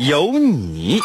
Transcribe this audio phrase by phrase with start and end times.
[0.00, 0.98] 有你。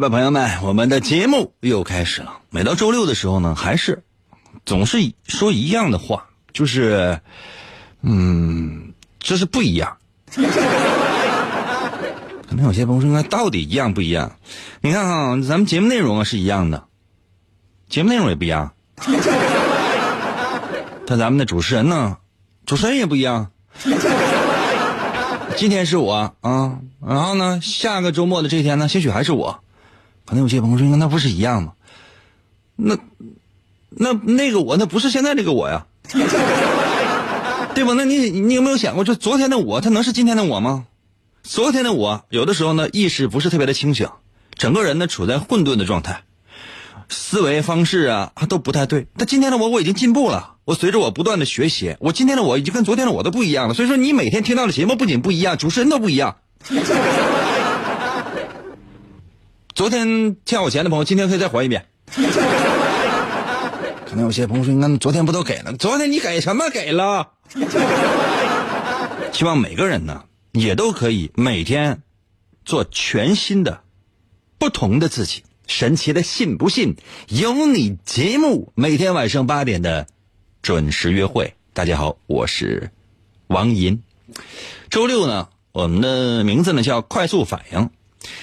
[0.00, 2.38] 吧，朋友们，我们的节目又开始了。
[2.48, 4.02] 每到周六的时候呢，还是
[4.64, 7.20] 总是说一样的话，就是，
[8.00, 9.98] 嗯，这是不一样。
[12.48, 14.36] 可能有些朋友说，那到底一样不一样？
[14.80, 16.84] 你看哈，咱们节目内容啊是一样的，
[17.90, 18.72] 节目内容也不一样。
[21.06, 22.16] 但咱们的主持人呢，
[22.64, 23.50] 主持人也不一样。
[25.56, 29.62] 今天是我啊，然后呢，下个周末的这天呢，兴许还是我。
[30.26, 31.72] 可能有些朋友说，那不是一样吗？
[32.76, 32.96] 那
[33.90, 35.86] 那那个我，那不是现在这个我呀，
[37.74, 37.92] 对吧？
[37.94, 40.86] 那你你有没有想过，就昨天的我，他能是今天的我吗？
[41.42, 44.08] 昨天的我，有的时候呢，意识不是特别的清醒，
[44.54, 46.22] 整个人呢处在混沌的状态，
[47.08, 49.06] 思维方式啊都不太对。
[49.16, 50.54] 但今天的我，我已经进步了。
[50.64, 53.74] 我随着我不断的学习，我今天的我已经跟昨天的我都不一样了。
[53.74, 56.36] 所以说，你每天听到的节目不仅不一样，主持人都不一样。
[59.80, 61.86] 昨天欠我钱的朋友，今天可以再还一遍。
[64.04, 65.74] 可能有些朋友说：“那昨天不都给了？
[65.78, 67.30] 昨天你给什么给了？”
[69.32, 72.02] 希望每个人呢，也都可以每天
[72.66, 73.80] 做全新的、
[74.58, 75.44] 不同的自己。
[75.66, 76.96] 神奇的，信不信？
[77.28, 80.06] 有你节目每天晚上八点的
[80.60, 81.54] 准时约会。
[81.72, 82.90] 大家好，我是
[83.46, 84.02] 王银。
[84.90, 87.88] 周六呢，我们的名字呢叫快速反应。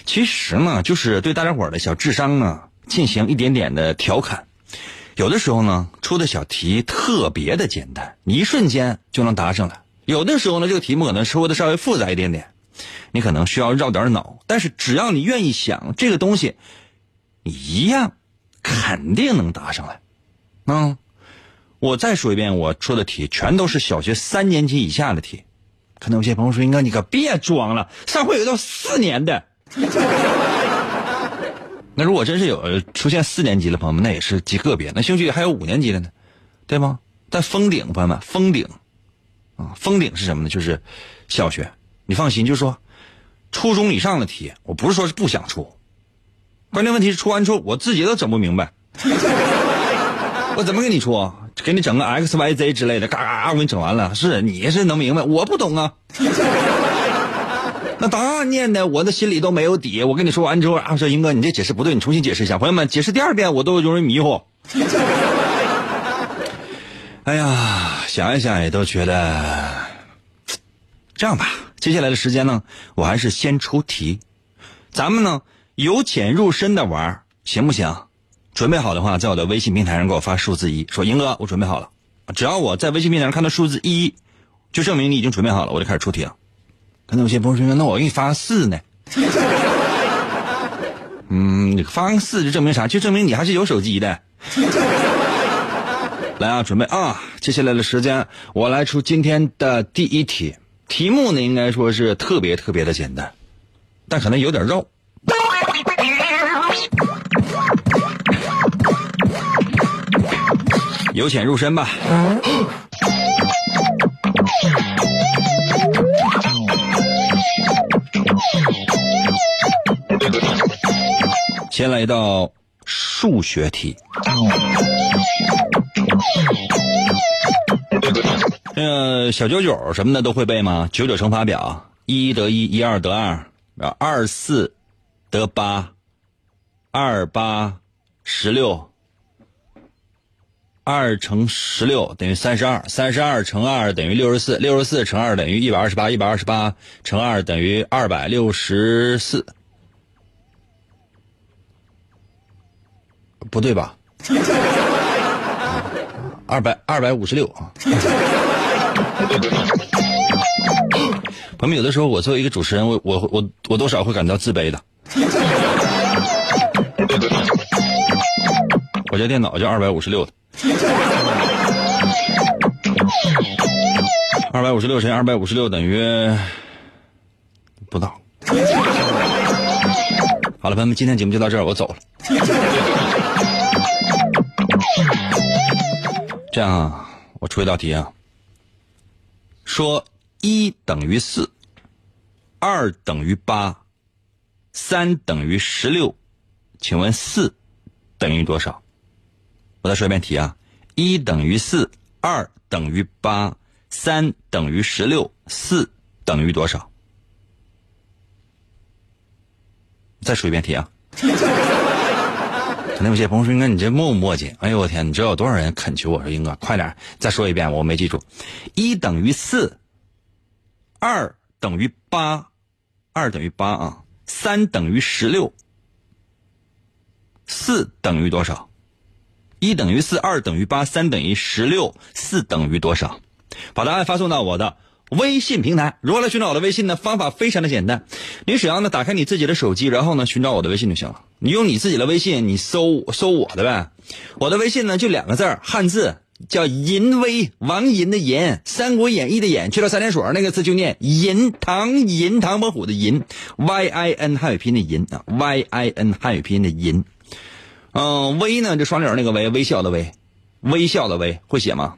[0.05, 4.47] 其实呢，就是对大家伙儿的小智商呢进行一点点的调侃。
[5.15, 12.51] 有的时候呢，出的小题特别的简单，你一瞬间就能答上来；有的时候呢，这个题目可能出的稍微复杂一点点，
[13.11, 14.39] 你可能需要绕点脑。
[14.45, 16.55] 但是只要你愿意想，这个东西，
[17.43, 18.13] 你一样
[18.61, 20.01] 肯定能答上来。
[20.65, 20.97] 嗯，
[21.79, 25.43] 我再说一遍，我出的题全都是小学三年级以下的题。
[25.99, 29.45] 可能有些朋友说：“应该你可别装了，上回有道四年的。”
[31.95, 34.91] 那如果真是有出现四年级的朋友们，那也是极个别。
[34.95, 36.09] 那兴许还有五年级的呢，
[36.67, 36.99] 对吗？
[37.29, 38.67] 但封顶，朋友们，封顶
[39.55, 40.49] 啊，封顶是什么呢？
[40.49, 40.79] 就是
[41.27, 41.69] 小学。
[42.05, 42.77] 你放心，就说
[43.51, 45.75] 初中以上的题，我不是说是不想出，
[46.71, 48.71] 关键问题是出完之后我自己都整不明白，
[50.55, 51.31] 我怎么给你出？
[51.63, 54.13] 给你整个 x y z 之类的，嘎嘎，我给你整完了。
[54.13, 55.91] 是你是能明白，我不懂啊。
[57.99, 60.03] 那答案念的我的心里都没有底。
[60.03, 62.57] 我跟你说完之后啊，说英哥你这解释不对，你重新解释一下。
[62.57, 64.43] 朋友们，解释第二遍我都容易迷糊。
[67.23, 69.73] 哎呀，想一想也都觉得
[71.15, 71.49] 这样吧。
[71.79, 72.63] 接下来的时间呢，
[72.95, 74.19] 我还是先出题，
[74.91, 75.41] 咱们呢
[75.75, 78.05] 由浅入深的玩，行不行？
[78.53, 81.89] 准备好的话，在我的微信平台上给我发数字一，说英哥我准备好了。
[82.35, 84.15] 只要我在微信平台上看到数字一，
[84.71, 86.35] 就证明你已经准备好了，我就开始出题了。
[87.07, 88.77] 可能有些朋友说，那我给你发个四呢？
[91.29, 92.87] 嗯，你发个四就证明啥？
[92.87, 94.19] 就证明你还是有手机的。
[96.37, 97.19] 来啊，准备啊！
[97.39, 100.55] 接下来的时间，我来出今天的第一题。
[100.87, 103.31] 题目呢，应该说是特别特别的简单，
[104.07, 104.85] 但可能有点绕。
[111.13, 111.89] 由浅入深吧。
[121.77, 122.53] 先来一道
[122.85, 123.95] 数学题。
[128.73, 130.89] 那个小九九什么的都会背吗？
[130.91, 133.45] 九九乘法表，一得一，一二得二，
[133.99, 134.73] 二四
[135.29, 135.91] 得八，
[136.89, 137.77] 二八
[138.23, 138.89] 十六。
[140.83, 149.45] 二乘十六等于三十二，三十二乘二等于六十四，六十四乘二等于一百二十八，一百二十八乘二等于二百六十四，
[153.49, 153.95] 不对吧？
[156.47, 157.69] 二百二百五十六啊！
[161.57, 164.79] 朋友们，有的时候我作为一个主持人，我我我我多少会感到自卑的。
[169.11, 170.31] 我家电脑就二百五十六的，
[174.53, 176.33] 二百五十六乘以二百五十六等于
[177.89, 178.15] 不到。
[180.59, 181.95] 好了，朋友们，今天节目就到这儿，我走了。
[186.57, 187.07] 这样啊，
[187.39, 188.11] 我出一道题啊，
[189.63, 190.03] 说
[190.41, 191.47] 一等于四，
[192.57, 193.79] 二等于八，
[194.73, 196.15] 三等于十六，
[196.79, 197.55] 请问四
[198.17, 198.81] 等于多少？
[199.83, 200.57] 我再说一遍题啊，
[200.95, 203.55] 一等于四，二等于八，
[203.91, 205.87] 三等于十六，四
[206.25, 206.89] 等于多少？
[210.21, 210.89] 再说一遍题啊。
[212.97, 218.19] 肯定有些朋友说：“英哥，你这磨不磨叽？”哎呦我天，你知道有多少人恳求我说：“英哥，快点再说一遍，我没记住。
[218.73, 219.77] 一等于四，
[220.97, 222.47] 二等于八，
[223.13, 225.53] 二等于八啊，三等于十六，
[227.45, 228.67] 四等于多少？
[229.59, 233.19] 一等于四，二等于八，三等于十六，四等于多少？
[233.75, 234.75] 把答案发送到我的。
[235.09, 236.95] 微信平台如何来寻找我的微信呢？
[236.95, 238.05] 方法非常的简单，
[238.45, 241.21] 你只要呢打开你自己的手机，然后呢寻找我的微信就行了。
[241.39, 243.91] 你用你自己的微信，你搜搜我的呗。
[244.37, 246.17] 我的微信呢就两个字汉字
[246.49, 253.23] 叫淫威，王淫的淫，《三国演义》的演，去了三点水那个字就念淫，唐银，唐伯虎的淫
[253.55, 257.05] ，Y I N 汉语拼音的淫啊，Y I N 汉语拼音的淫。
[257.93, 260.11] 嗯，微呢就双脸那个微，微笑的微，
[260.61, 261.95] 微笑的微，会写吗？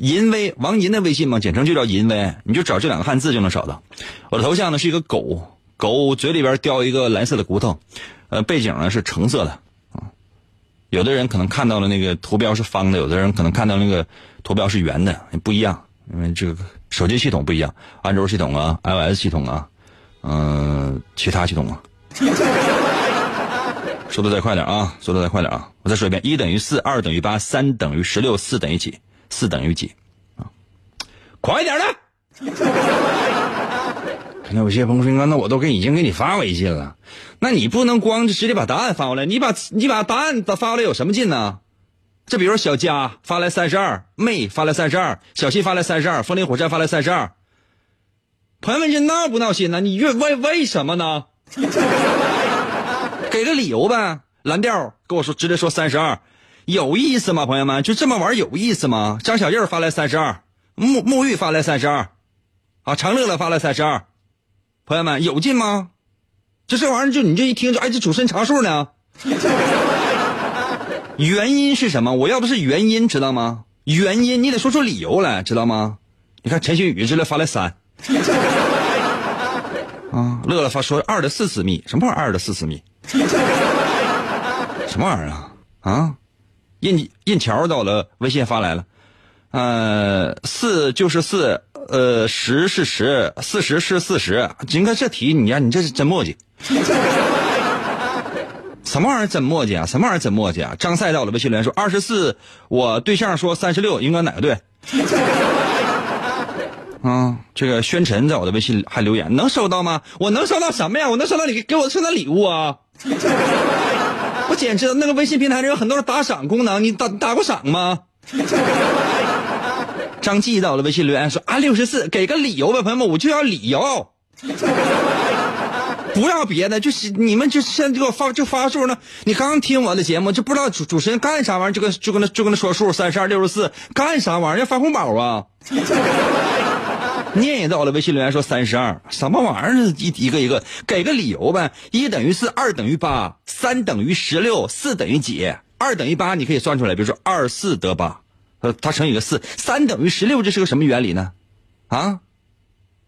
[0.00, 3.82] 淫威王银的微信嘛，简称就叫淫威，你就找这两个汉字就能找到。
[4.30, 7.78] 我的头像呢是一个狗，狗嘴里边叼一个蓝色的骨头，
[8.30, 9.50] 呃，背景呢是橙色的
[9.92, 10.08] 啊。
[10.88, 14.06] 有的人可能看到了那个图标是方的，有的人可能看到那个
[14.42, 16.56] 图标是圆的，不一样，因为这个
[16.88, 19.68] 手机系统不一样，安卓系统啊，iOS 系统啊，
[20.22, 21.82] 嗯，其他系统啊。
[24.08, 25.68] 说的再快点啊，说的再快点啊！
[25.82, 28.98] 我再说一遍：一等于四，二等于八，三等于十六，四等于几？
[29.30, 29.94] 四等于几？
[30.36, 30.50] 啊，
[31.40, 31.96] 快点的！
[34.44, 36.96] 可能有些朋友说：“那我都给已经给你发微信了，
[37.38, 41.60] 那你不能光直接把答案发过来，你把你把答案发过来有什么劲呢？
[42.26, 47.32] 这比如小佳发来三十二，妹发来三十二，小七发来三十二，风林火山发来三十二。
[48.60, 49.80] 朋友们，这闹不闹心呢？
[49.80, 51.26] 你为为为什么呢？
[53.30, 54.20] 给个理由呗。
[54.42, 56.20] 蓝调跟我说，直接说三十二。
[56.70, 57.82] 有意思吗，朋友们？
[57.82, 59.18] 就这么玩有意思吗？
[59.22, 60.42] 张小燕发来三十二，
[60.76, 62.10] 沐沐浴发来三十二，
[62.82, 64.04] 啊，常乐乐发来三十二，
[64.86, 65.88] 朋友们有劲吗？
[66.68, 68.88] 就这玩意儿，就你这一听就哎，这主持人查数呢？
[71.18, 72.14] 原因是什么？
[72.14, 73.64] 我要不是原因，知道吗？
[73.84, 75.98] 原因你得说出理由来，知道吗？
[76.42, 77.74] 你看陈新宇这来发来三，
[80.12, 82.22] 啊，乐乐发说二的四次幂，什么玩意儿？
[82.26, 82.82] 二的四次幂？
[84.86, 85.52] 什么玩意儿啊？
[85.80, 86.14] 啊？
[86.80, 88.84] 印印条到了，微信发来了，
[89.50, 94.50] 呃，四就是四，呃，十是十，四十是四十。
[94.66, 96.36] 金哥这题，你呀，你这是真磨叽。
[98.82, 99.86] 什么玩意儿真磨叽啊？
[99.86, 100.74] 什么玩意儿真磨叽啊？
[100.78, 102.36] 张赛到了，微信留言说二十四，
[102.68, 104.58] 我对象说三十六，应该哪个对？
[107.02, 110.02] 啊，这个宣晨在我的微信还留言，能收到吗？
[110.18, 111.08] 我能收到什么呀？
[111.08, 112.76] 我能收到你给我送的礼物啊？
[114.50, 118.00] 我简直那个微信平台上有很多人打赏功能，你打打过赏吗？
[120.20, 124.08] 张继到了微信留言说啊六十四，给个理由吧，朋友们，我就要理由，
[126.12, 128.98] 不要别的，就是你们就现在给我发就发数呢。
[129.24, 135.44] 你刚刚听我的节目就不知道主主持人干啥玩意儿，就跟就跟那就跟那说数三十二六十四干啥玩意儿要发红包啊？
[137.38, 139.94] 念也到了微信留言说三十二，什么玩意儿？
[139.96, 141.72] 一一个一个给个理由呗。
[141.92, 145.54] 一等于四，二等于八，三等于十六，四等于几？
[145.78, 148.22] 二等于八，你可以算出来，比如说二四得八，
[148.60, 149.40] 呃，它乘以个四。
[149.44, 151.32] 三等于十六，这是个什么原理呢？
[151.86, 152.20] 啊，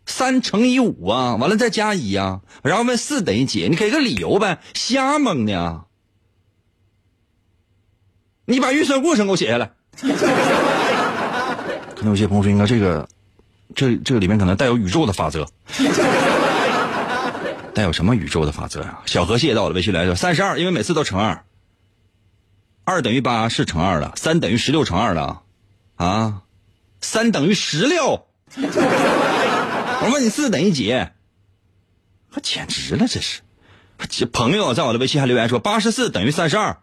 [0.07, 3.69] 三乘以五啊，完了再加一啊，然后问四等于几？
[3.69, 5.85] 你给个理由呗，瞎蒙呢。
[8.45, 9.73] 你把运算过程给我写下来。
[11.97, 13.09] 可能有些朋友说，应该这个。
[13.75, 15.47] 这这个里面可能带有宇宙的法则，
[17.75, 18.99] 带有什么宇宙的法则呀？
[19.07, 21.45] 小河蟹到了微信来说三十二，因为每次都乘二，
[22.85, 25.43] 二等于八是乘二了，三等于十六乘二了，
[25.97, 26.43] 啊，
[27.00, 28.26] 三等于十六。
[28.57, 30.93] 我问你四等于几？
[32.35, 33.41] 我简直了，这是。
[34.33, 36.79] 朋友在我的微信还留言说八十四等于三十二。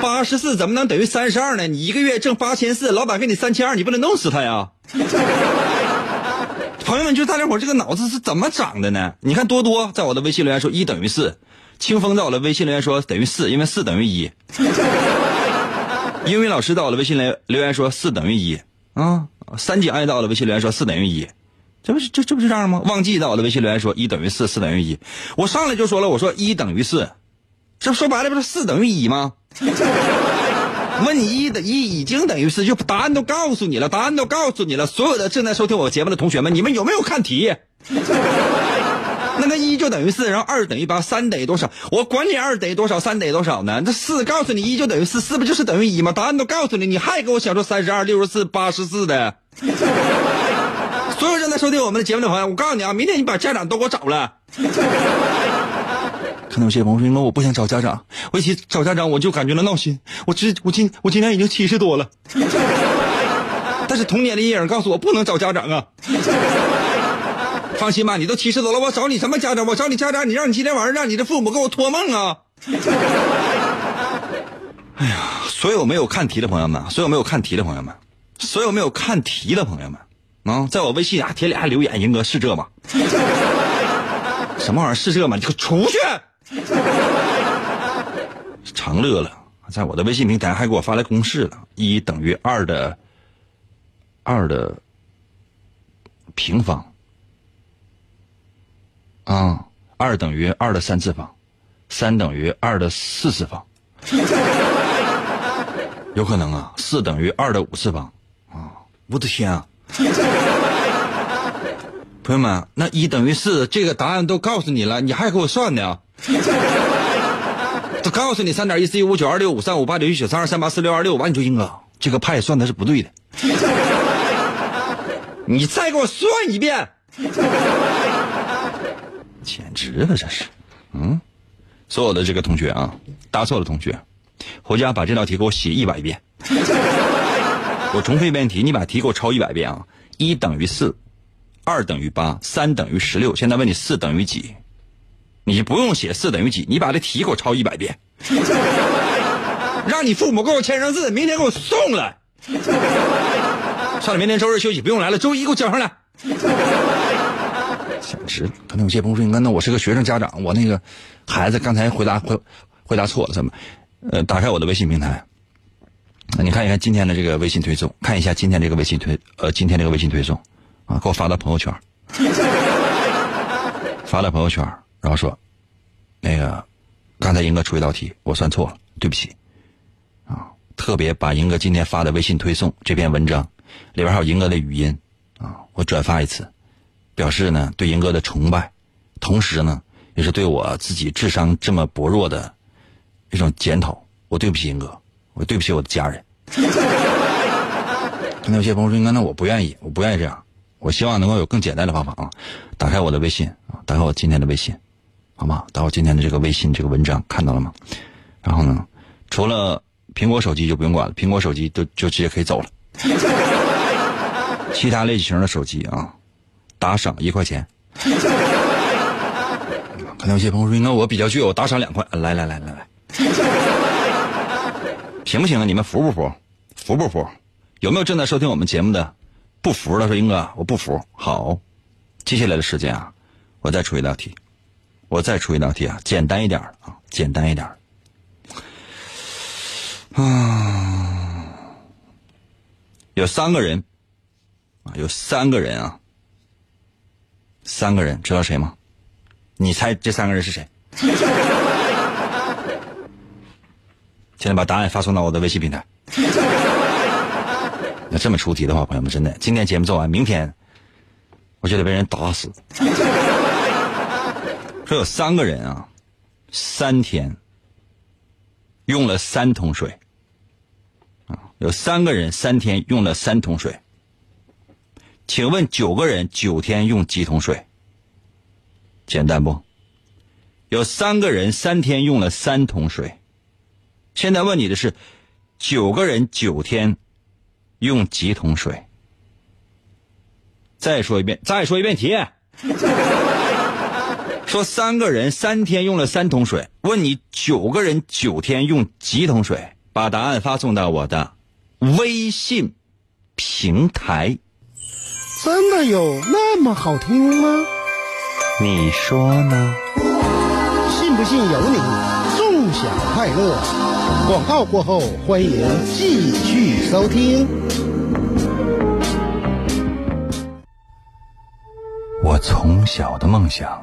[0.00, 1.66] 八十四怎么能等于三十二呢？
[1.66, 4.70] 你一个月挣八千四，老板给你三千二，你不能弄死他呀？
[6.84, 9.14] 朋友们，就大家伙这个脑子是怎么长的呢？
[9.20, 11.38] 你看多多在我的微信留言说一等于四，
[11.78, 14.30] 清风在我的微信留言说等于四，因为四等于一。
[16.26, 18.60] 英语老师在我的微信留留言说四等于一
[18.92, 19.26] 啊。
[19.56, 21.26] 三姐爱在我的微信留言说四等于一，
[21.82, 22.82] 这不是这这不是这样吗？
[22.84, 24.98] 忘记在我的微信留言说一等于四，四等于一。
[25.36, 27.10] 我上来就说了，我说一等于四，
[27.78, 29.32] 这说白了不是四等于一吗？
[31.04, 34.86] 问一的一已经等于四，就答案都告诉你了，答案都告诉你了。
[34.86, 37.54] 所有的正在收听我节目的同学们，你们有没有看题？
[39.36, 41.72] 那个一就等于四，然后二等于八，三等于多少？
[41.90, 43.82] 我管你二等于多少，三等于多少呢？
[43.84, 46.12] 这四告诉你一就等于四，四不就是等于一吗？
[46.12, 49.34] 答案都告诉你，你还给我想出三十二、六十四、八十四的？
[51.18, 54.34] 所有正在收听我们的节目的朋友，我告诉你啊，明天你把家长都给我找来。
[56.54, 59.98] 可能有些朋友说：“我不想找家长，我一起找家长我就感觉到闹心。
[60.24, 62.08] 我今我今我今年已经七十多了，
[63.88, 65.86] 但是童年的阴影告诉我不能找家长啊。
[67.76, 69.66] 放心吧，你都七十多了，我找你什么家长？
[69.66, 72.36] 我找你家长，你让你今天晚上让你的父母给我托梦啊！
[74.94, 75.16] 哎呀，
[75.48, 77.92] 所有没有看题的朋友们，所有没有看题的朋友们，
[78.38, 79.98] 所有没有看题的朋友们
[80.44, 82.68] 啊，在我微信啊贴俩留言，英哥是这吗？
[84.56, 85.34] 什么玩意儿是这吗？
[85.34, 85.98] 你给我出去！
[88.74, 89.30] 长乐了，
[89.70, 92.96] 在我的微信平台还给我发来公式了，一等于二的
[94.22, 94.74] 二的
[96.34, 96.92] 平方
[99.24, 99.64] 啊，
[99.96, 101.30] 二等于二的三次方，
[101.88, 103.64] 三等于二的四次方，
[106.14, 108.12] 有可能啊，四等于二的五次方
[108.50, 108.70] 啊！
[109.06, 109.66] 我的天啊！
[112.22, 116.00] 朋友们，那一等于四，这个答案都告诉你了，你还给我算呢？
[118.02, 123.10] 他告诉你三点一四一五九二六五三五八九一九三二三八四六二六，完你就应哥，这个派算的是不对的，
[125.46, 126.88] 你再给我算一遍，
[129.42, 130.44] 简直了，这是，
[130.92, 131.20] 嗯，
[131.88, 132.94] 所有的这个同学啊，
[133.30, 133.98] 答错的同学，
[134.62, 136.20] 回家把这道题给我写一百遍，
[137.92, 139.84] 我重复一遍题，你把题给我抄一百遍啊，
[140.18, 140.96] 一等于四。
[141.66, 143.34] 二等于八，三等于十六。
[143.34, 144.54] 现在问你四等于几？
[145.44, 147.98] 你不用写四等于几，你把这题给我抄一百遍，
[149.86, 152.16] 让你父母给我签上字，明天给我送来。
[154.00, 155.18] 算了，明天周日休息，不用来了。
[155.18, 155.92] 周一给我交上来。
[158.00, 158.50] 简直！
[158.68, 160.80] 可能有些朋友说：“那我是个学生家长，我那个
[161.26, 162.38] 孩子刚才回答回
[162.84, 163.50] 回答错了，怎么？
[164.10, 165.24] 呃，打开我的微信平台，
[166.38, 170.38] 你看一看今天的这个微信推送，看一下今天这个微信推呃今天这个微信推送。”
[170.84, 171.74] 啊，给我发到朋友圈，
[174.04, 174.62] 发到朋友圈，
[175.04, 175.38] 然后说，
[176.18, 176.64] 那个，
[177.18, 179.36] 刚才英哥出一道题，我算错了，对不起，
[180.24, 183.46] 啊，特别把英哥今天发的微信推送这篇文章，
[183.92, 184.98] 里边还有英哥的语音，
[185.36, 186.50] 啊，我转发一次，
[187.14, 188.72] 表示呢对英哥的崇拜，
[189.20, 189.82] 同时呢
[190.14, 192.54] 也是对我自己智商这么薄弱的
[193.30, 194.98] 一种检讨，我对不起英哥，
[195.34, 196.24] 我对不起我的家人。
[198.46, 200.40] 那有些朋友说，英哥，那我不愿意，我不愿意这样。
[200.78, 202.30] 我希望能够有更简单的方法啊！
[202.76, 204.76] 打开我的微信啊，打开我今天的微信，
[205.36, 205.64] 好吗？
[205.72, 207.72] 到我今天的这个微信这个文章看到了吗？
[208.42, 208.86] 然后呢，
[209.30, 209.82] 除了
[210.14, 212.66] 苹果手机就不用管了，苹果手机就就直接可以走了。
[214.72, 216.12] 其他类型的手机啊，
[216.78, 217.66] 打赏一块钱。
[220.18, 222.06] 可能有些朋友说，那我比较倔，我打赏两块。
[222.12, 222.86] 来来来来来，
[225.24, 225.64] 行不行啊？
[225.64, 226.32] 你们服不服？
[226.76, 227.28] 服不服？
[227.80, 229.14] 有没有正在收听我们节目的？
[229.60, 231.00] 不服的，说英哥，我不服。
[231.12, 231.58] 好，
[232.24, 233.12] 接下来的时间啊，
[233.60, 234.34] 我再出一道题，
[235.14, 237.64] 我再出一道题啊，简单一点啊，简单一点
[240.12, 241.46] 啊，
[243.14, 243.84] 有三个人
[244.82, 246.00] 啊，有三个人啊，
[247.62, 248.74] 三个人，知道谁吗？
[249.56, 250.66] 你猜这三个人是谁？
[254.36, 255.86] 现在把答案发送到我的微信平台。
[258.10, 260.52] 那这么出题的话，朋友们，真的，今天节目做完，明天
[261.60, 262.52] 我就得被人打死。
[264.86, 265.88] 说有三个人啊，
[266.50, 267.36] 三天
[268.84, 269.98] 用了三桶水
[271.26, 273.80] 啊，有三个人三天用了三桶水。
[275.26, 277.66] 请问九个人九天用几桶水？
[279.06, 279.62] 简单不？
[280.68, 283.18] 有三个人三天用了三桶水，
[284.14, 284.94] 现在问你的是，
[285.58, 286.98] 九个人九天
[287.78, 288.84] 用几桶水？
[290.76, 292.14] 再说一遍，再说一遍题。
[294.54, 299.70] 说三个人三天用了三桶水，问你九个人九天用几桶水？
[299.92, 301.32] 把答案发送到我的
[301.80, 302.76] 微信
[303.34, 304.38] 平台。
[305.42, 307.66] 真的有那么好听吗？
[308.62, 309.74] 你说呢？
[310.88, 311.76] 信不信由你，
[312.36, 313.58] 纵享快乐。
[314.28, 315.50] 广告过后，欢迎
[315.92, 317.48] 继续收听。
[322.22, 323.82] 我从小的梦想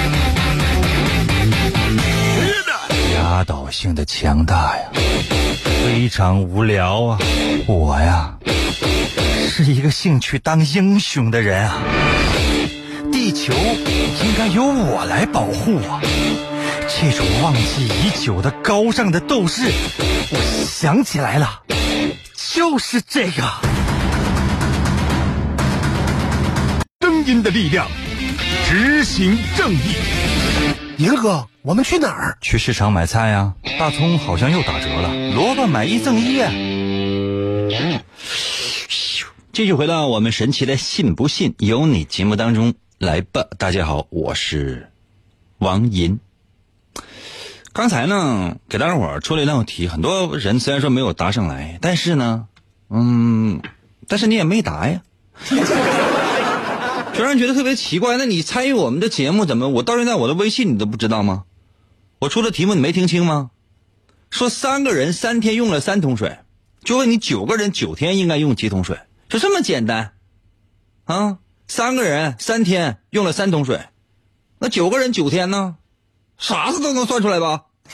[3.31, 4.83] 压倒性的强大呀，
[5.63, 7.17] 非常无聊啊！
[7.65, 8.37] 我呀，
[9.49, 11.81] 是一个兴趣当英雄的人啊！
[13.09, 16.01] 地球应该由我来保护啊！
[16.89, 19.63] 这种忘记已久的高尚的斗志，
[20.29, 21.61] 我想起来了，
[22.35, 23.43] 就是这个。
[26.99, 27.87] 声音的力量，
[28.67, 29.95] 执行正义。
[30.97, 32.37] 银哥，我们去哪儿？
[32.41, 33.53] 去市场买菜呀！
[33.79, 36.51] 大葱好像又打折了，萝卜买一赠一啊！
[39.51, 43.45] 继续回到我们神奇的“信不信由你”节目当中来吧。
[43.57, 44.91] 大家好，我是
[45.57, 46.19] 王银。
[47.73, 52.47] 刚才呢，给大家伙儿出了一道题，很多人虽然说没有答上来，但是呢，
[52.89, 53.61] 嗯，
[54.07, 55.01] 但是你也没答呀，
[57.21, 58.17] 就让人觉得特别奇怪。
[58.17, 61.43] 那你参与我们的节目，怎么我到现在我的微信你都不知道吗？
[62.17, 63.51] 我出的题目你没听清吗？
[64.31, 66.39] 说三个人三天用了三桶水，
[66.83, 68.97] 就问你九个人九天应该用几桶水？
[69.29, 70.13] 就这么简单
[71.05, 71.37] 啊？
[71.67, 73.81] 三个人三天用了三桶水，
[74.57, 75.75] 那九个人九天呢？
[76.39, 77.65] 啥子都能算出来吧？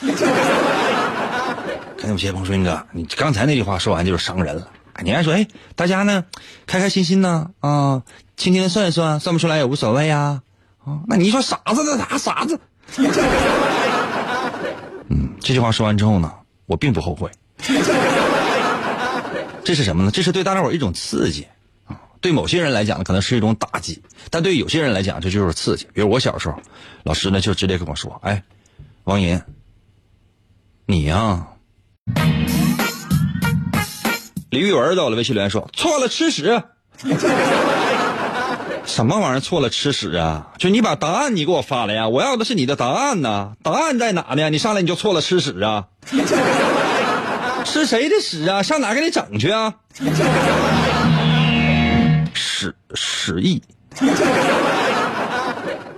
[1.98, 4.70] 看有些朋友说：“那个，你刚才那句话说完就是伤人了。
[5.02, 6.24] 你还说，哎，大家呢，
[6.66, 8.02] 开开心心呢，啊，
[8.36, 10.42] 轻轻的算一算，算不出来也无所谓呀。
[10.84, 12.58] 啊，那你说傻子那啥傻子？
[15.08, 16.32] 嗯，这句话说完之后呢，
[16.66, 17.30] 我并不后悔。
[19.64, 20.10] 这是什么呢？
[20.10, 21.46] 这是对大家伙一种刺激
[21.86, 22.00] 啊。
[22.20, 25.86] 对某些人来讲呢，可能是一种打击；但对有些人来讲，这就是刺激。
[25.92, 26.58] 比如我小时候，
[27.04, 28.42] 老师呢就直接跟我说：“哎，
[29.04, 29.40] 王银，
[30.86, 31.46] 你呀。”
[34.50, 36.62] 李玉文到了微信留言说：“错了，吃屎。
[38.86, 40.46] ”什么玩意儿错了吃屎啊？
[40.56, 42.08] 就你把答案你给我发来呀！
[42.08, 44.48] 我要的是你的答案呢，答案在哪呢？
[44.48, 45.84] 你上来你就错了吃屎啊？
[47.66, 48.62] 吃谁的屎啊？
[48.62, 49.74] 上哪给你整去啊？
[52.32, 53.62] 屎屎意。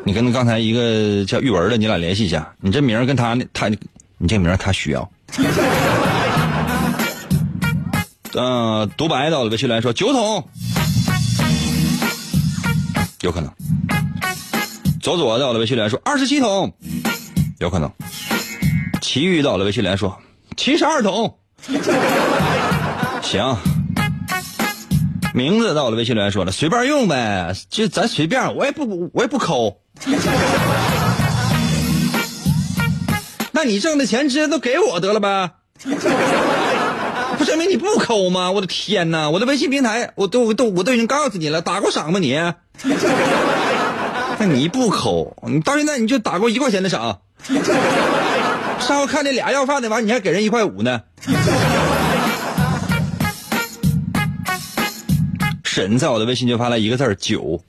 [0.02, 2.52] 你跟刚才一个叫玉文的，你俩联系一下。
[2.60, 3.68] 你这名跟他他，
[4.18, 5.08] 你这名他需要。
[8.34, 10.48] 嗯，独白到了微信来说九桶，
[13.22, 13.50] 有可能。
[15.00, 16.72] 左左到了微信来说二十七桶，
[17.58, 17.90] 有可能。
[19.00, 20.16] 奇遇到了微信来说
[20.56, 21.38] 七十二桶，
[23.22, 23.56] 行。
[25.32, 29.80] 名字到了微信来说了随便用呗，就咱随便，我也不我也不抠。
[33.52, 35.50] 那你挣的钱直接都给我得了呗。
[37.50, 38.52] 证明你不抠吗？
[38.52, 39.28] 我的天哪！
[39.28, 42.34] 我的微信平台，我都我都我都已经告诉你了，打过赏吗你？
[44.38, 47.18] 那你不抠，你到现在你就打过一块钱的赏。
[48.78, 51.02] 上回看那俩要饭的，完你还给人一块五呢。
[55.64, 57.60] 沈在我的微信就发来一个字儿九，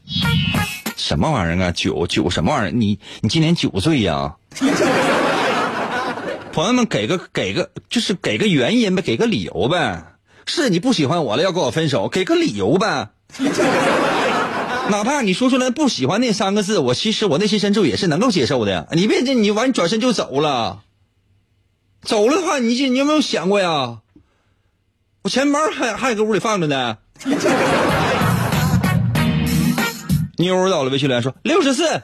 [0.95, 1.71] 什么玩意儿啊？
[1.71, 2.71] 九九什么玩意儿？
[2.71, 4.35] 你你今年九岁呀？
[6.51, 10.17] 朋友们，给个给个，就是给个原因呗，给个理由呗。
[10.45, 13.09] 是你不喜欢我了，要跟我分手，给个理由呗。
[14.89, 18.89] 哪怕你说出来不喜欢那三个字，我其实我内心深处也是能够接受的。
[18.91, 20.81] 你别这，你完转身就走了，
[22.01, 23.99] 走了的话，你你有没有想过呀？
[25.23, 26.97] 我钱包还还搁屋里放着呢。
[30.37, 32.01] 妞到了，微信留言说六十四。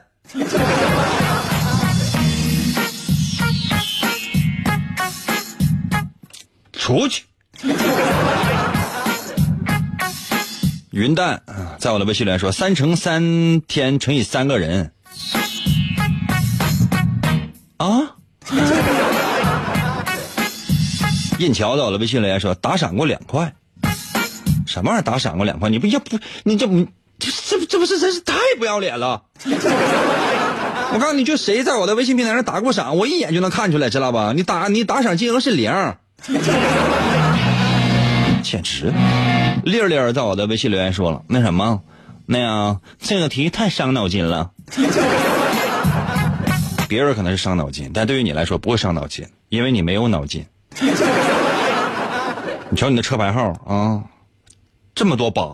[6.87, 7.25] 出去。
[10.91, 11.41] 云淡
[11.77, 14.93] 在我的微信里面说三乘三天乘以三个人
[17.75, 18.15] 啊。
[21.39, 23.53] 印桥在我的微信里面说打赏过两块，
[24.65, 25.69] 什么玩意儿打赏过两块？
[25.69, 26.87] 你不要不你这不
[27.19, 29.21] 这这这不是真是太不要脸了！
[30.93, 34.31] 我告诉你，就谁在我的微信平台上打过赏，我一眼就能看出来，知道吧？
[34.33, 35.69] 你打你打赏金额是零，
[38.43, 38.91] 简直！
[39.63, 41.81] 丽儿丽儿在我的微信留言说了，那什么，
[42.25, 44.51] 那样这个题太伤脑筋了。
[46.87, 50.45] 别人可能是伤脑筋，但对于你来说不会伤脑筋，因为你没有脑筋。
[52.69, 54.03] 你瞧你的车牌号啊，
[54.95, 55.41] 这么多八。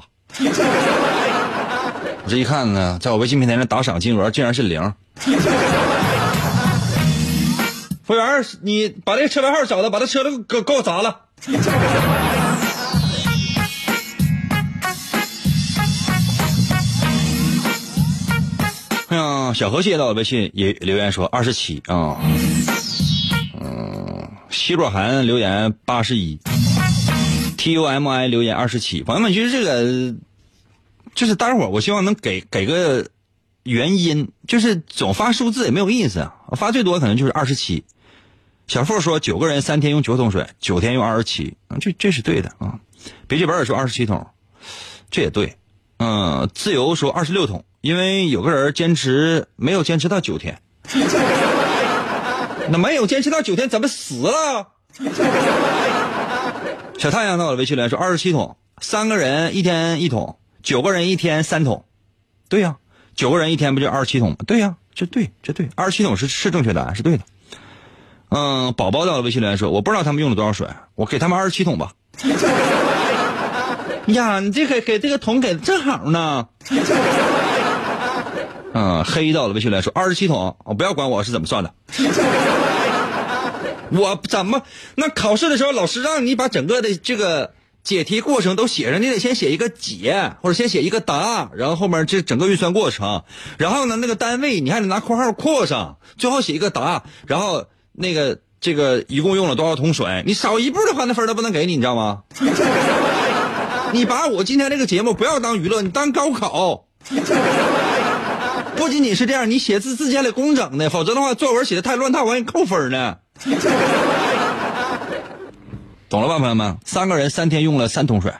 [2.25, 4.93] 我这一看呢，在我微信平台上打赏金额竟然是零。
[8.03, 11.21] 服务员，你把这个车牌号找到，把他车都给给我砸了。
[19.07, 22.17] 哎呀，小河蟹到我微信也留言说二十七啊。
[23.61, 26.39] 嗯，西若涵留言八十一
[27.55, 29.03] ，T U M I 留言二十七。
[29.03, 30.15] 朋友们，其实这个
[31.13, 33.05] 就是待会儿，我希望能给给个
[33.63, 36.35] 原因，就是总发数字也没有意思啊。
[36.51, 37.83] 发最多可能就是二十七。
[38.67, 42.79] 小付说九个人三天用九桶水，九天用二十七，这这是对的啊。
[43.27, 44.27] 笔记本也说二十七桶，
[45.11, 45.57] 这也对。
[45.97, 50.61] 嗯，自由说二十六桶，因为有个人坚持没有坚持到九天。
[52.69, 54.69] 那没有坚持到九天，怎么死了？
[56.97, 61.83] 小太阳到了微信来说二十七桶，三个人一天一桶，九个人一天三桶，
[62.47, 62.77] 对呀，
[63.15, 64.37] 九个人一天不就二十七桶吗？
[64.45, 67.23] 对呀，这对这对，二十七桶是是正确答案，是对的。
[68.29, 71.93] 嗯，宝宝到了微信来说，我不知道他们用了多少水，我给他们二十七桶吧。
[74.07, 76.47] 呀，你这给给这个桶给的正好呢。
[78.73, 81.73] 嗯，黑到了微信来说二十七桶，我不要管我是怎么算的。
[83.91, 84.63] 我怎么？
[84.95, 93.23] 那考试的时候，老师让你把整个的这个解题过程都写上，你得先写一个解，或者先写一个答，然后后面这整个运算过程，
[93.57, 100.23] 然后呢，那个单位你还得拿括号括上，最后写一个答，然后那个这个一共用了多少桶水？
[100.25, 102.23] 你少一步的话，那分都不能给你，你知道吗？
[103.91, 106.85] 你把我今天这个节目不要当娱乐，你当高考。
[108.75, 113.17] 不仅仅是这样，你写字字写得工整的，否则的话作文写的太乱套，我给你扣分呢。
[116.13, 116.77] 懂了吧，朋友们？
[116.85, 118.31] 三个人三天用了三桶水，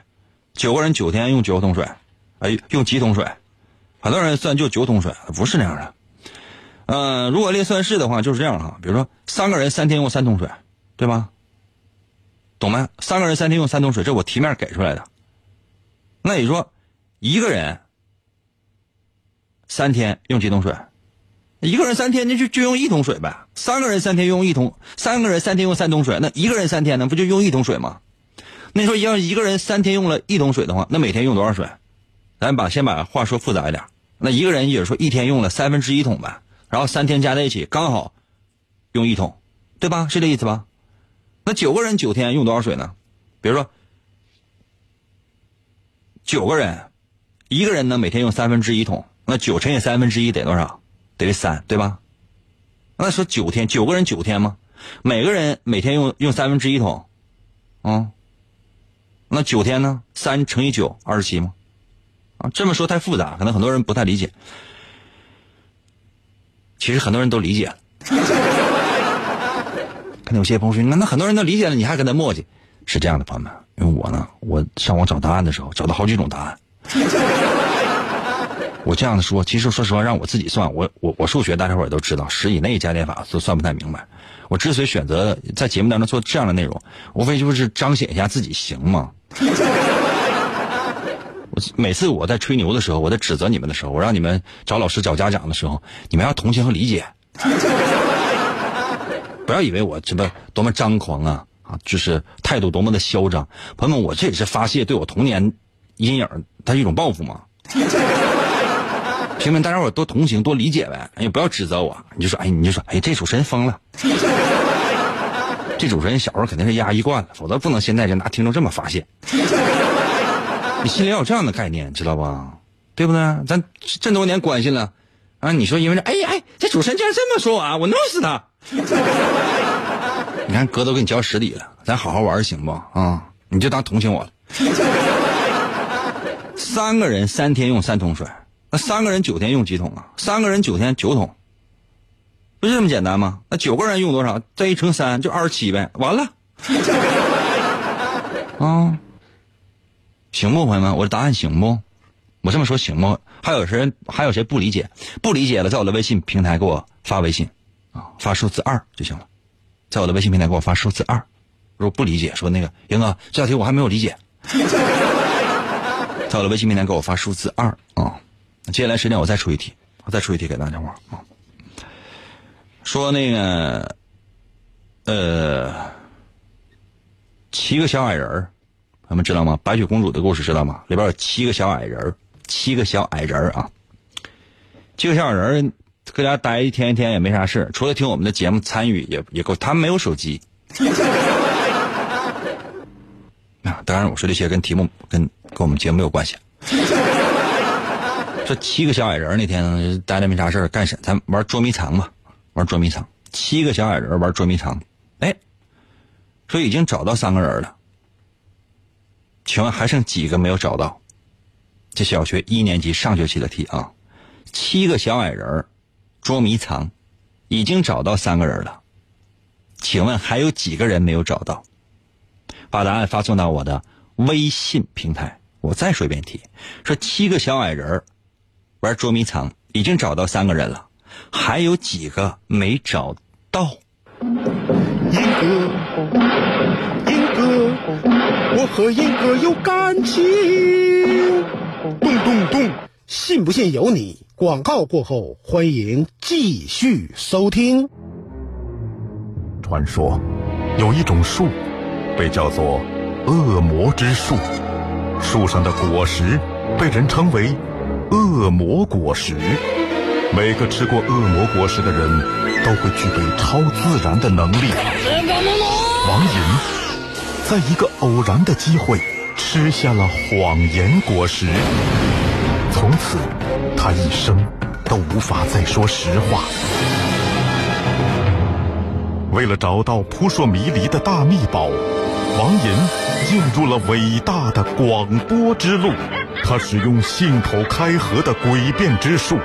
[0.52, 1.84] 九个人九天用九桶水，
[2.38, 3.28] 哎，用几桶水？
[4.00, 5.94] 很多人算就九桶水，不是那样的。
[6.86, 8.78] 嗯，如果列算式的话，就是这样哈。
[8.80, 10.48] 比如说三个人三天用三桶水，
[10.94, 11.30] 对吧？
[12.60, 12.86] 懂没？
[13.00, 15.04] 三个人三天用三桶水，这我题面给出来的。
[16.22, 16.72] 那你说
[17.18, 17.80] 一个人？
[19.66, 20.76] 三天用几桶水？
[21.64, 23.46] 一个人三天那就就用一桶水呗。
[23.54, 28.00] 三个人三天用一桶，三个人三天用三桶水，那一个人三天呢不就用一桶水吗？
[28.74, 31.66] 那你说要一个人三天用了一桶水的话，那每天用多少水？
[32.38, 33.84] 咱把先把话说复杂一点，
[34.18, 38.12] 那一个人也说一天用了三分之一桶呗，然后三天加在一起刚好
[38.92, 39.38] 用一桶，
[39.78, 40.08] 对吧？
[40.08, 40.66] 是这意思吧？
[41.44, 42.92] 那九个人九天用多少水呢？
[43.40, 43.70] 比如说
[46.24, 46.90] 九个人，
[47.48, 49.06] 一个人呢每天用三分之一桶。
[49.24, 50.82] 那九乘以三分之一得多少？
[51.16, 51.98] 得三，对吧？
[52.96, 54.56] 那说九天，九个人九天吗？
[55.02, 57.06] 每个人每天用用三分之一桶，
[57.82, 58.08] 啊？
[59.28, 60.02] 那九天呢？
[60.14, 61.54] 三乘以九，二十七吗？
[62.38, 64.30] 啊，这么说太复杂，可能很多人不太理解。
[66.78, 67.76] 其实很多人都理解了。
[70.24, 72.44] 可能有些朋友说，那那很多人都理解了，你还跟他磨叽？
[72.86, 76.58] 是这样的，朋友们，因为我呢，我上网找答案的时候，找到好几种答案。
[78.84, 84.06] 我这样的说，其实说实话，让我自己算，我我我数学大家伙也都知道，十以内加减法都算不太明白。
[84.48, 86.78] 我之所以选择在节目当中做这样的内容，
[87.14, 89.10] 无非就是彰显一下自己行吗？
[91.50, 97.06] 我每次我在吹牛的时候，我在指责你们的时候，我让你们找老师找家长的时候，你们要同情和理解，
[99.46, 103.48] 不要以为我什么多么张狂啊啊，就是态度多么的嚣张。
[103.78, 105.54] 朋友们，我这也是发泄对我童年
[105.96, 106.28] 阴影
[106.66, 107.40] 它是一种报复嘛。
[109.44, 111.94] 兄弟们，大家伙多同情，多理解呗，哎，不要指责我。
[112.16, 113.78] 你就说，哎，你就说，哎，这主持人疯了。
[115.76, 119.06] 这主持人小时候肯定是压抑惯了，否则不能现在就拿听众这么发泄。
[120.82, 122.54] 你心里要有这样的概念，知道吧？
[122.94, 123.20] 对不对？
[123.46, 124.90] 咱这么多年关系了，
[125.40, 128.42] 啊，你说因为这，哎哎，这主持人竟然这么说我，啊我弄死他！
[130.46, 132.72] 你看哥都给你教实底了，咱好好玩行不？
[132.94, 134.30] 啊，你就当同情我了。
[136.56, 138.26] 三个人三天用三桶水，
[138.74, 140.08] 那三个人九天用几桶啊？
[140.16, 141.32] 三个人九天九桶，
[142.58, 143.38] 不就这么简单吗？
[143.48, 144.42] 那九个人用多少？
[144.56, 146.32] 再一乘三就二十七呗，完了。
[148.58, 148.98] 啊，
[150.32, 151.78] 行不，朋友们，我的答案行不？
[152.40, 153.16] 我这么说行不？
[153.44, 154.90] 还有谁还有谁不理解？
[155.22, 157.48] 不理解的，在我的微信平台给我发微信，
[157.92, 159.24] 啊，发数字二就行了。
[159.88, 161.24] 在我的微信平台给我发数字二。
[161.76, 164.16] 如果不理解，说那个英哥这道题我还没有理解。
[166.28, 168.18] 在我的微信平台给我发数字二啊。
[168.72, 169.72] 接下来时间我再出一题，
[170.04, 171.20] 我再出一题给大家伙啊。
[172.82, 173.96] 说那个，
[175.04, 175.74] 呃，
[177.52, 178.50] 七个小矮人儿，
[179.08, 179.58] 咱们知道吗？
[179.62, 180.82] 白雪公主的故事知道吗？
[180.88, 182.14] 里边有七个小矮人儿，
[182.46, 183.70] 七个小矮人儿啊。
[184.96, 185.72] 七个小矮人儿
[186.12, 189.56] 搁家待一天一天也没啥事，除了听我们的节目参与也也够。
[189.56, 190.40] 他们没有手机。
[193.62, 196.36] 啊，当然我说这些跟题目跟跟我们节目没有关系。
[198.46, 200.98] 这七个小矮人那天待着没啥事儿干什？
[201.02, 202.12] 咱玩捉迷藏吧，
[202.52, 203.06] 玩捉迷藏。
[203.32, 204.78] 七个小矮人玩捉迷藏，
[205.20, 205.34] 哎，
[206.46, 207.76] 说已经找到三个人了。
[209.46, 211.00] 请问还剩几个没有找到？
[211.94, 213.90] 这小学一年级上学期的题啊，
[214.52, 215.64] 七个小矮人
[216.20, 216.90] 捉迷藏，
[217.48, 218.82] 已经找到三个人了。
[219.78, 221.64] 请问还有几个人没有找到？
[222.68, 223.82] 把答案发送到我的
[224.16, 225.40] 微信平台。
[225.60, 226.42] 我再说一遍题：
[226.84, 228.02] 说七个小矮人
[228.84, 230.84] 玩捉迷藏，已经找到三个人了，
[231.32, 233.16] 还有几个没找
[233.50, 233.70] 到？
[234.20, 235.46] 英哥，
[237.10, 237.72] 英哥，
[238.58, 240.22] 我和英哥有感情。
[241.98, 242.70] 咚咚咚，
[243.06, 244.18] 信不信由你。
[244.34, 247.88] 广告过后，欢迎继续收听。
[249.62, 250.20] 传说
[250.78, 251.48] 有一种树，
[252.18, 252.82] 被叫做
[253.26, 254.36] 恶魔之树，
[255.22, 256.38] 树上的果实
[256.78, 257.56] 被人称为
[258.14, 259.36] 恶魔果实。
[260.34, 262.10] 每个吃过恶魔果实的人
[262.64, 264.72] 都会具备超自然的能力。
[266.08, 266.28] 王银
[267.48, 268.98] 在一个偶然的机会
[269.36, 271.46] 吃下了谎言果实，
[272.72, 273.18] 从此
[273.76, 274.36] 他一生
[274.84, 276.40] 都无法再说实话。
[279.30, 281.68] 为了找到扑朔迷离的大秘宝，
[282.36, 282.60] 王银
[283.26, 285.92] 进入了伟大的广播之路。
[286.42, 289.38] 他使用信口开河的诡辩之术，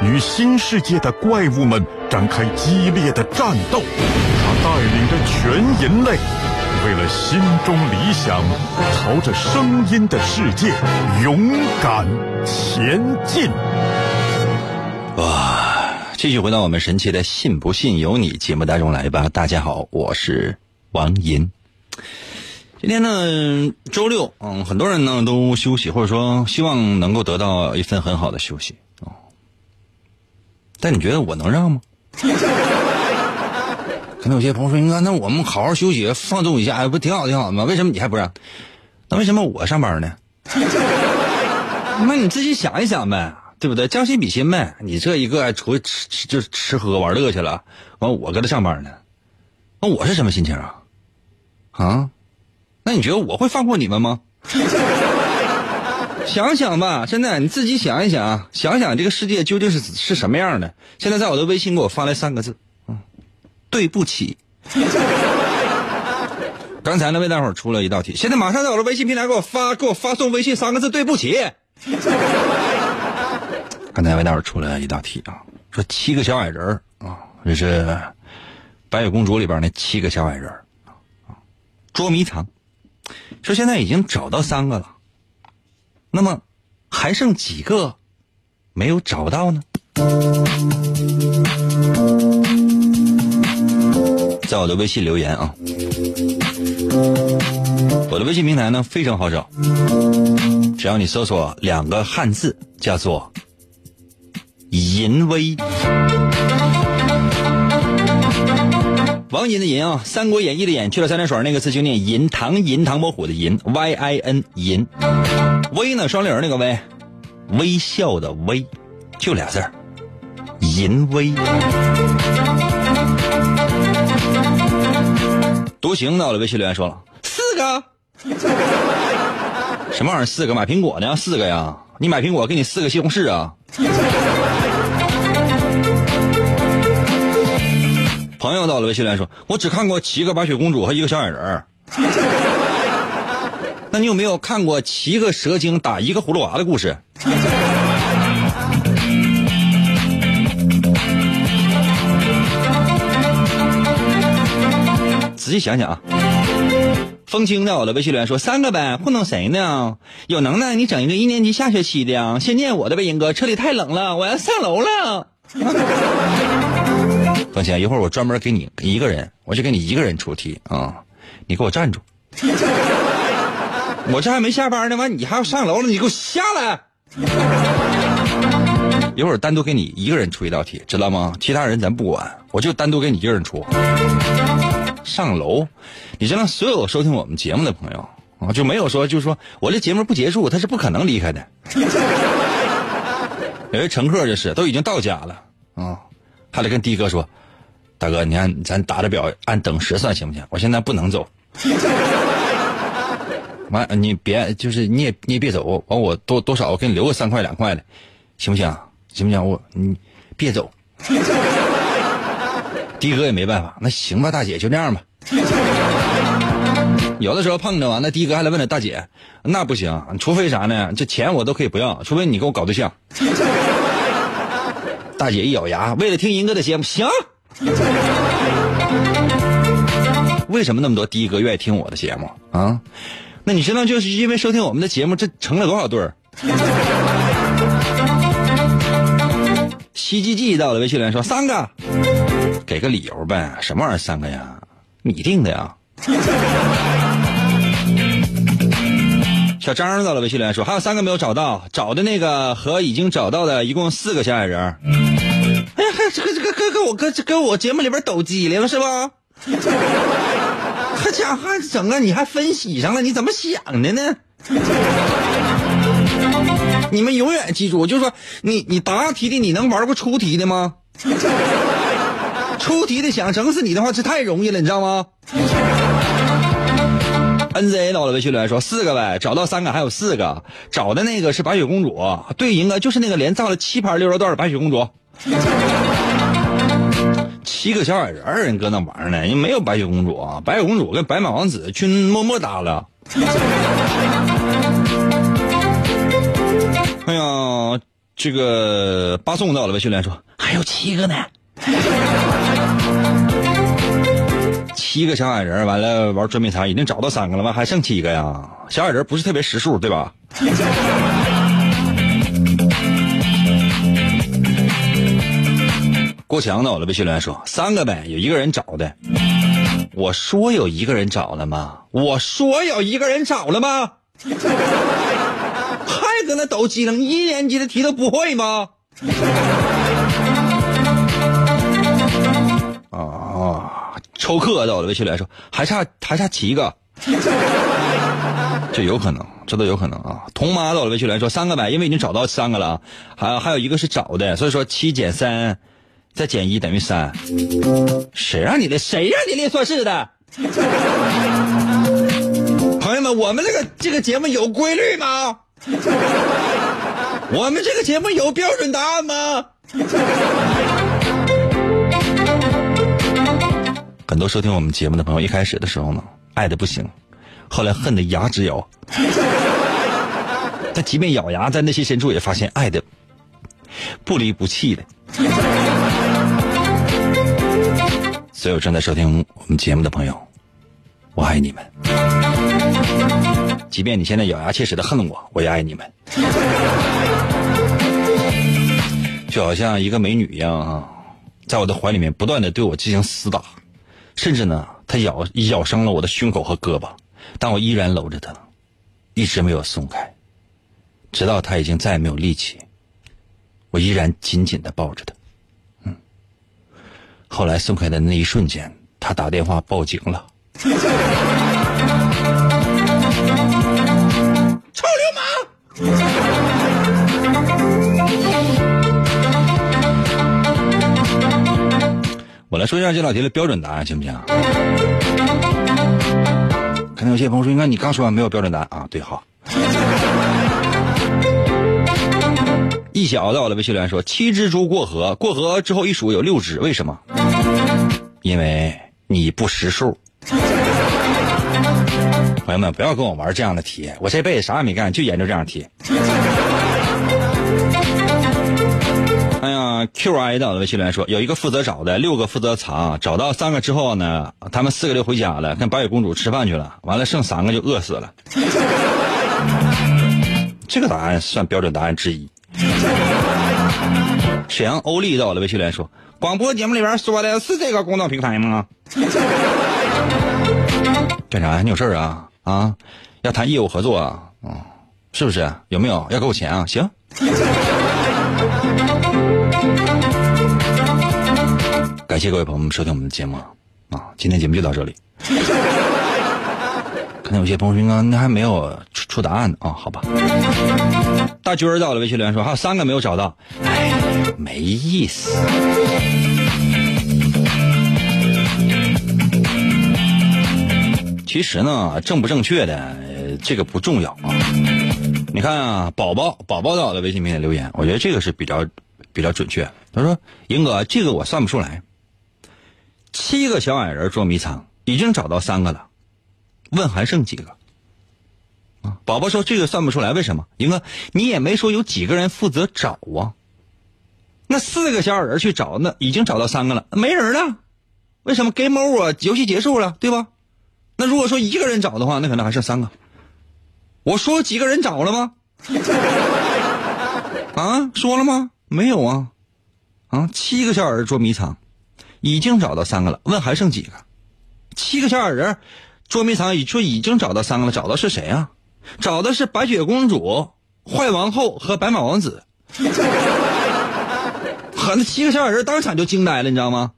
[0.00, 3.82] 与新世界的怪物们展开激烈的战斗。
[3.82, 5.50] 他带领着全
[5.82, 6.16] 人类，
[6.86, 8.42] 为了心中理想，
[8.94, 10.68] 朝着声音的世界
[11.24, 11.50] 勇
[11.82, 12.06] 敢
[12.46, 13.50] 前进。
[15.16, 15.64] 哇！
[16.16, 19.28] 继续回到我们神奇的“信不信由你”节目当中来吧。
[19.28, 20.56] 大家好，我是
[20.92, 21.50] 王银。
[22.78, 29.12] 今天呢，周六，嗯，很多人呢都休息，或者说希望能够得到一份很好的休息哦。
[30.78, 31.80] 但你觉得我能让吗？
[34.20, 37.64] 可能有些朋友说：“应该那我们好好休息，放纵一下，不挺好挺好的吗？
[37.64, 38.32] 为什么你还不让？
[39.08, 40.16] 那为什么我上班呢？
[42.06, 43.88] 那你自己想一想呗。”对不对？
[43.88, 44.76] 将心比心呗。
[44.80, 47.64] 你这一个出去吃吃就吃喝玩乐去了，
[48.00, 48.90] 完我搁这上班呢，
[49.80, 50.74] 那我是什么心情啊？
[51.70, 52.10] 啊？
[52.86, 54.20] 那你觉得我会放过你们吗？
[56.24, 60.72] 想想吧，真的，你自己想一想，想想这个世界究竟是是什么样的。
[60.98, 63.00] 现在在我的微信给我发来三个字，嗯，
[63.70, 64.38] 对不起。
[66.84, 71.44] 刚才呢为大伙出了一道题，现在马上在我的微信平台给我发给我发送微信三个字，对不起。
[73.92, 77.80] 刚才为大伙出了一道题啊，说七个小矮人啊，这是
[78.88, 80.48] 《白雪公主》里边那七个小矮人
[81.26, 81.34] 啊，
[81.92, 82.46] 捉迷藏。
[83.42, 84.96] 说现在已经找到三个了，
[86.10, 86.42] 那么
[86.90, 87.96] 还剩几个
[88.72, 89.62] 没有找到呢？
[94.48, 95.54] 在我的微信留言啊，
[98.10, 99.48] 我的微信平台呢非常好找，
[100.78, 103.32] 只要你搜索两个汉字，叫做。
[104.70, 105.56] 淫威，
[109.30, 114.86] 王银的银啊，《三国演义》的演去了三点水那个字就念银，唐银唐伯虎的银，Y I N 银，
[115.72, 116.78] 微呢双立人那个微，
[117.58, 118.64] 微笑的微，
[119.18, 119.72] 就俩字儿，
[120.60, 121.34] 淫威。
[125.80, 127.82] 独行到了微信留言说了四个，
[129.92, 131.16] 什么玩意儿四个买苹果呢？
[131.16, 131.76] 四个呀？
[131.98, 133.54] 你买苹果给你四个西红柿啊？
[138.46, 141.66] 朋友到了微信来说：“我只看过七个白雪公主和一个小矮人儿
[143.90, 146.96] 那你有没有看过七个蛇精打一个葫芦娃的故事？
[155.34, 155.98] 仔细想想啊。
[157.26, 159.96] 风清在我的微信留言说：“三个呗，糊弄谁呢？
[160.28, 165.26] 有能耐你整一个一年级下学期的，先念我的呗，英哥，车里太冷了，我要上楼了。
[167.56, 171.02] ”风清，一会儿我专门给你一个人，我就给你一个人出题啊，
[171.46, 171.98] 你给我站住！
[174.12, 176.82] 我这还没下班呢，完你还要上楼了，你给我下来！
[179.14, 181.32] 一会儿单独给你一个人出一道题，知道吗？
[181.40, 183.64] 其他人咱不管，我就单独给你一个人出。
[185.02, 185.66] 上楼，
[186.18, 188.06] 你知道所有收听我们节目的朋友
[188.38, 191.48] 啊，就没有说就是说我这节目不结束，他是不可能离开的。
[193.72, 195.40] 有些乘客就是都已经到家了
[195.74, 195.98] 啊，
[196.52, 197.26] 还得跟的哥说
[197.98, 200.44] ：“大哥，你看咱打的表按等时算行不行？
[200.50, 201.26] 我现在不能走。
[203.70, 207.82] 完，你别就是你也你也别走，完我多多少我给你留个三块两块的，
[208.38, 208.72] 行不行？
[209.12, 209.44] 行不行？
[209.44, 209.96] 我你
[210.36, 210.70] 别走。”
[212.98, 215.02] 的哥也没办法，那行吧，大姐就这样吧。
[217.18, 219.08] 有的时候碰着完，那的哥还来问他大姐，
[219.42, 220.92] 那不行，除非啥呢？
[220.96, 222.92] 这钱我都可以不要，除非你给我搞对象。
[225.18, 227.06] 大姐一咬牙，为了听英哥的节目，行。
[230.48, 232.80] 为什么那么多的哥愿意听我的节目啊？
[233.44, 236.14] 那你知道就是因为收听我们的节目，这成了多少对儿？
[239.94, 241.70] 西季季到了，微信留言说三个。
[242.66, 244.58] 给个理由呗，什么玩意儿三个呀？
[245.02, 245.74] 你定的呀？
[249.60, 254.76] 小张到了，微信留言说还有三个没有找到，找的那个和已经找到的一共四个小矮人。
[256.12, 259.10] 这个这个跟跟我跟跟我节目里边抖机灵是吧？
[261.04, 264.16] 这家伙整个你还分析上了，你怎么想的呢？
[266.90, 270.74] 你们永远记住，就是说你你答题的你能玩过出题的吗？
[272.58, 275.06] 出题的想整死你的话，这太容易了，你知道吗
[277.52, 282.00] ？NZ 老了微信留言说四个呗，找到三个还有四个，找的那个是白雪公主，
[282.36, 284.88] 对，应该就是那个连造了七盘溜肉段的白雪公主。
[287.46, 292.84] 七个小矮人儿人搁那玩呢，人没有白雪公主啊，白雪公主跟白马王子去么么哒了。
[297.06, 297.80] 哎呀，
[298.16, 301.14] 这个八送到了微信留言说还有七个呢。
[304.74, 307.52] 七个小矮人完了玩捉迷藏，已经找到三个了吗？
[307.52, 308.42] 还剩七个呀？
[308.68, 310.12] 小矮人不是特别识数，对吧？
[316.28, 318.96] 郭强到了，微信留言说三个呗，有一个人找的。
[319.94, 321.82] 我说有一个人找了吗？
[321.92, 323.92] 我说有一个人找了吗？
[324.24, 324.30] 还
[326.26, 328.70] 搁那抖机灵，一年级的题都不会吗？
[332.90, 333.94] 啊！
[334.18, 336.74] 抽课到了，微信来说还差还差七个，
[338.72, 340.24] 这有可能，这都有可能啊。
[340.34, 342.80] 童妈到了，微信来说三个呗，因为已经找到三个了，
[343.16, 345.60] 还还有一个是找的，所以说七减三
[346.16, 347.12] 再减一等于三。
[348.14, 348.78] 谁让你的？
[348.78, 350.08] 谁让你练算式的？
[352.80, 355.36] 朋友们，我们这个这个节目有规律吗？
[357.30, 359.44] 我们这个节目有标准答案吗？
[364.08, 366.02] 很多收听我们节目的朋友，一开始的时候呢，
[366.32, 366.88] 爱的不行，
[367.50, 368.66] 后来恨的牙直咬。
[370.72, 372.82] 但即便咬牙在内心深处，也发现爱的
[374.02, 374.82] 不离不弃的。
[378.46, 380.16] 所有正在收听我们节目的朋友，
[381.16, 381.68] 我爱你们。
[383.68, 385.92] 即便你现在咬牙切齿的恨我，我也爱你们。
[389.28, 390.88] 就好像一个美女一样啊，
[391.48, 393.42] 在我的怀里面不断的对我进行厮打。
[394.14, 396.88] 甚至呢，她咬咬伤了我的胸口和胳膊，
[397.40, 398.32] 但我依然搂着她，
[399.14, 400.14] 一直没有松开，
[401.10, 402.58] 直到她已经再也没有力气，
[403.72, 405.15] 我依然紧紧的抱着她。
[407.36, 410.24] 后来松开的那一瞬间，他打电话报警了。
[414.72, 415.20] 臭流氓！
[422.48, 424.18] 我来说一下这道题的标准答案，行不行？
[426.96, 428.86] 可能有些朋友说，应该你刚说完没有标准答案啊？
[428.90, 429.22] 对，好。
[432.96, 436.98] 一小到了微信留言说：七只猪过河，过河之后一数有六只，为什么？
[438.22, 438.74] 因为
[439.06, 439.98] 你不识数。
[442.46, 445.66] 朋友们不要跟我玩这样的题，我这辈子啥也没干，就研究这样题。
[449.42, 458.14] 哎呀，QI 到的微信留言说，有一个负责找的，六个负责藏，找到三个之后呢，他们四个就回家了，跟白雪公主吃饭去了，完了剩三个就饿死了。
[460.66, 462.26] 这个答案算标准答案之一。
[464.48, 468.66] 沈阳欧丽到了微信留言说，广播节目里边说的是这个公众平台吗？
[471.28, 471.62] 干啥呀？
[471.62, 472.28] 你有事儿啊？
[472.44, 472.74] 啊？
[473.22, 474.22] 要谈业务合作啊？
[474.42, 474.54] 嗯，
[475.12, 475.52] 是不是？
[475.68, 476.06] 有没有？
[476.10, 476.64] 要给我钱啊？
[476.66, 476.88] 行。
[482.06, 483.36] 感谢各位朋友们收听我们的节目
[483.90, 484.08] 啊！
[484.16, 484.94] 今天节目就到这里。
[487.26, 489.72] 可能有些朋友说，那还没有出出答案呢啊？
[489.72, 490.00] 好吧。
[491.42, 493.36] 大军儿到了微信留言说，还有三个没有找到，
[494.38, 495.36] 没意思。
[501.26, 502.96] 其实呢，正不正确的
[503.42, 504.30] 这个不重要啊。
[505.34, 508.64] 你看啊，宝宝宝宝到了微信平台留言，我觉得这个是比较
[509.12, 509.68] 比较准确。
[509.92, 510.16] 他说
[510.46, 511.82] ：“英哥，这个我算不出来。
[513.12, 515.86] 七个小矮人捉迷藏，已经找到三个了，
[516.70, 517.56] 问还剩几个？”
[518.82, 520.46] 啊，宝宝说这个算不出来，为什么？
[520.58, 523.34] 英哥，你也没说有几个人负责找啊？
[524.46, 527.56] 那四个小矮人去找，那已经找到三个了，没人了。
[528.22, 530.28] 为什么？Game over，游戏结束了，对吧？
[530.96, 532.90] 那如果说一个人找的话，那可能还剩三个。
[534.04, 535.32] 我说几个人找了吗？
[537.56, 538.50] 啊，说了吗？
[538.68, 539.28] 没有啊。
[540.08, 541.56] 啊，七个小矮人捉迷藏，
[542.20, 543.20] 已经找到三个了。
[543.24, 543.90] 问还剩几个？
[544.76, 545.58] 七个小矮人
[546.08, 547.72] 捉迷藏，已说已经找到三个了。
[547.72, 548.50] 找的是谁啊？
[549.00, 550.50] 找的是白雪公主、
[550.88, 552.44] 坏王后和白马王子。
[554.76, 556.92] 和那七个小矮人当场就惊呆了，你知道吗？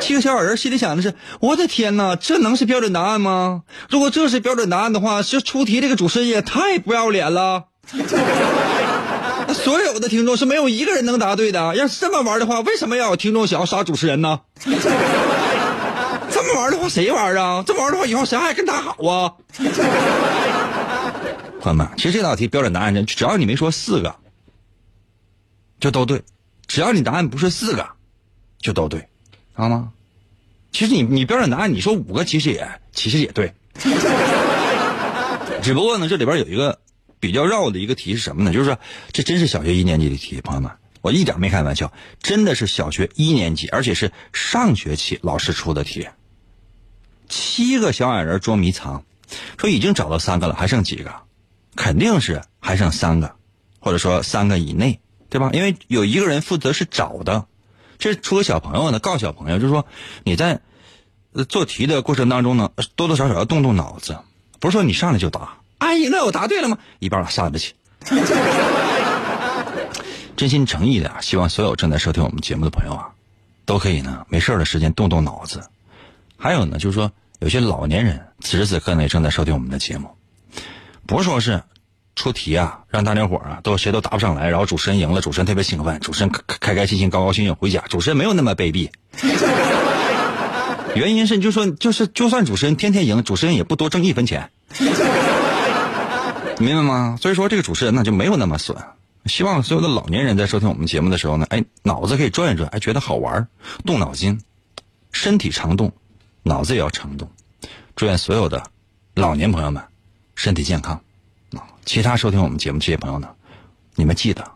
[0.00, 3.62] 七个小矮人心里想的是：我的天哪，这能是标准答案吗？
[3.88, 7.66] 如果这是标准答案的话，这出题这个主持人也太不要脸了。
[9.54, 11.76] 所有的听众是没有一个人能答对的。
[11.76, 14.40] 要是这么玩的话，为什么要有听众想要杀主持人呢？
[16.52, 17.64] 这么玩的话，谁玩啊？
[17.66, 19.32] 这么玩的话，以后谁还跟他好啊？
[21.62, 24.16] 朋友们，其实这道题标准答案，只要你没说四个，
[25.80, 26.18] 就都对；
[26.66, 27.88] 只要你答案不是四个，
[28.58, 29.06] 就都对，知
[29.56, 29.92] 道吗？
[30.72, 33.54] 其实你你标准答案你说五个，其实也其实也对。
[35.62, 36.80] 只不过呢，这里边有一个
[37.18, 38.52] 比较绕的一个题是什么呢？
[38.52, 38.76] 就是，
[39.10, 41.90] 这真是小学一年级的题，朋友们，我一点没开玩笑，
[42.22, 46.06] 真的是小学一年级，而且是上学期老师出的题。
[47.32, 49.02] 七个小矮人捉迷藏，
[49.56, 51.10] 说已经找到三个了，还剩几个？
[51.74, 53.34] 肯定是还剩三个，
[53.80, 55.48] 或者说三个以内，对吧？
[55.54, 57.46] 因为有一个人负责是找的，
[57.98, 59.86] 这出个小朋友呢，告诉小朋友，就是说
[60.24, 60.60] 你在
[61.48, 64.18] 做题的过程当中呢，多多少少要动动脑子，
[64.60, 65.56] 不是说你上来就答。
[65.78, 66.76] 哎，那我答对了吗？
[66.98, 67.72] 一边撒着去。
[70.36, 73.08] 真心诚意的啊，希望所有正在收听我们节目的朋友啊，
[73.64, 75.62] 都可以呢，没事的时间动动脑子。
[76.36, 77.12] 还有呢，就是说
[77.42, 80.08] 有些老年人此时此刻呢，也正在收听我们的节目，
[81.08, 81.60] 不是说是
[82.14, 88.88] 出题啊，让大家伙啊都谁都答不上来，然后主持人赢了，主持人特别兴奋，主持人开开开心心、高高兴兴回家，主持人没有那么卑鄙。
[90.94, 94.48] 原因是，你就说就是就算主持人天天赢，主持人也不多挣一分钱。
[96.60, 97.18] 明白吗？
[97.20, 98.76] 所以说这个主持人呢就没有那么损。
[99.26, 103.48] 希望所有的老年人在收听我们节目的时候呢，哎，脑子可以转一转，哎，觉得好玩，
[103.84, 104.40] 动脑筋，
[105.10, 105.92] 身体常动，
[106.42, 107.30] 脑子也要常动。
[107.94, 108.62] 祝愿所有的
[109.14, 109.82] 老年朋友们
[110.34, 111.00] 身体健康！
[111.84, 113.28] 其他收听我们节目这些朋友呢，
[113.96, 114.48] 你们记得，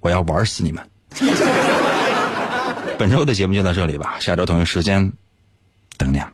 [0.00, 0.90] 我要玩死你们。
[2.98, 5.12] 本周的节目就到这里吧，下周同一时间
[5.96, 6.32] 等你啊。